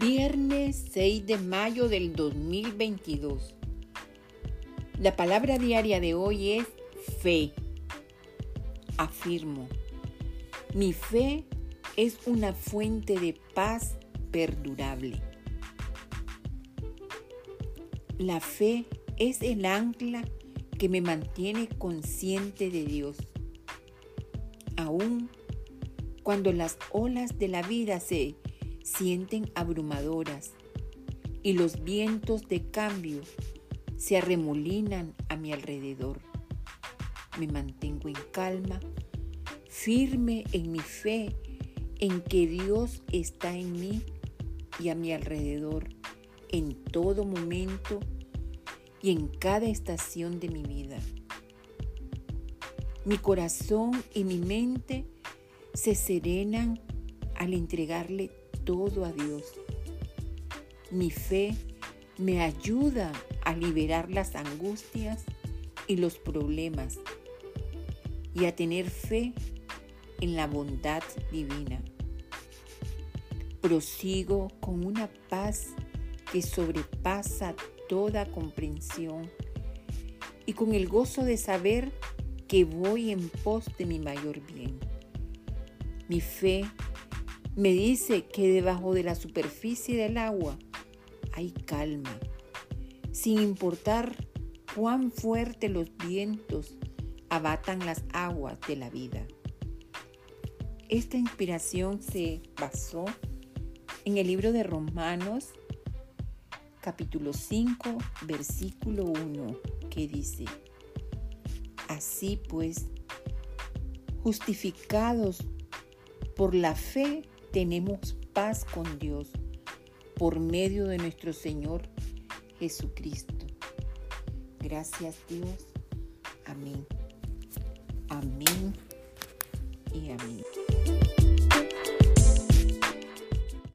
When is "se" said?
28.00-28.36, 33.96-34.16, 55.72-55.94, 102.02-102.42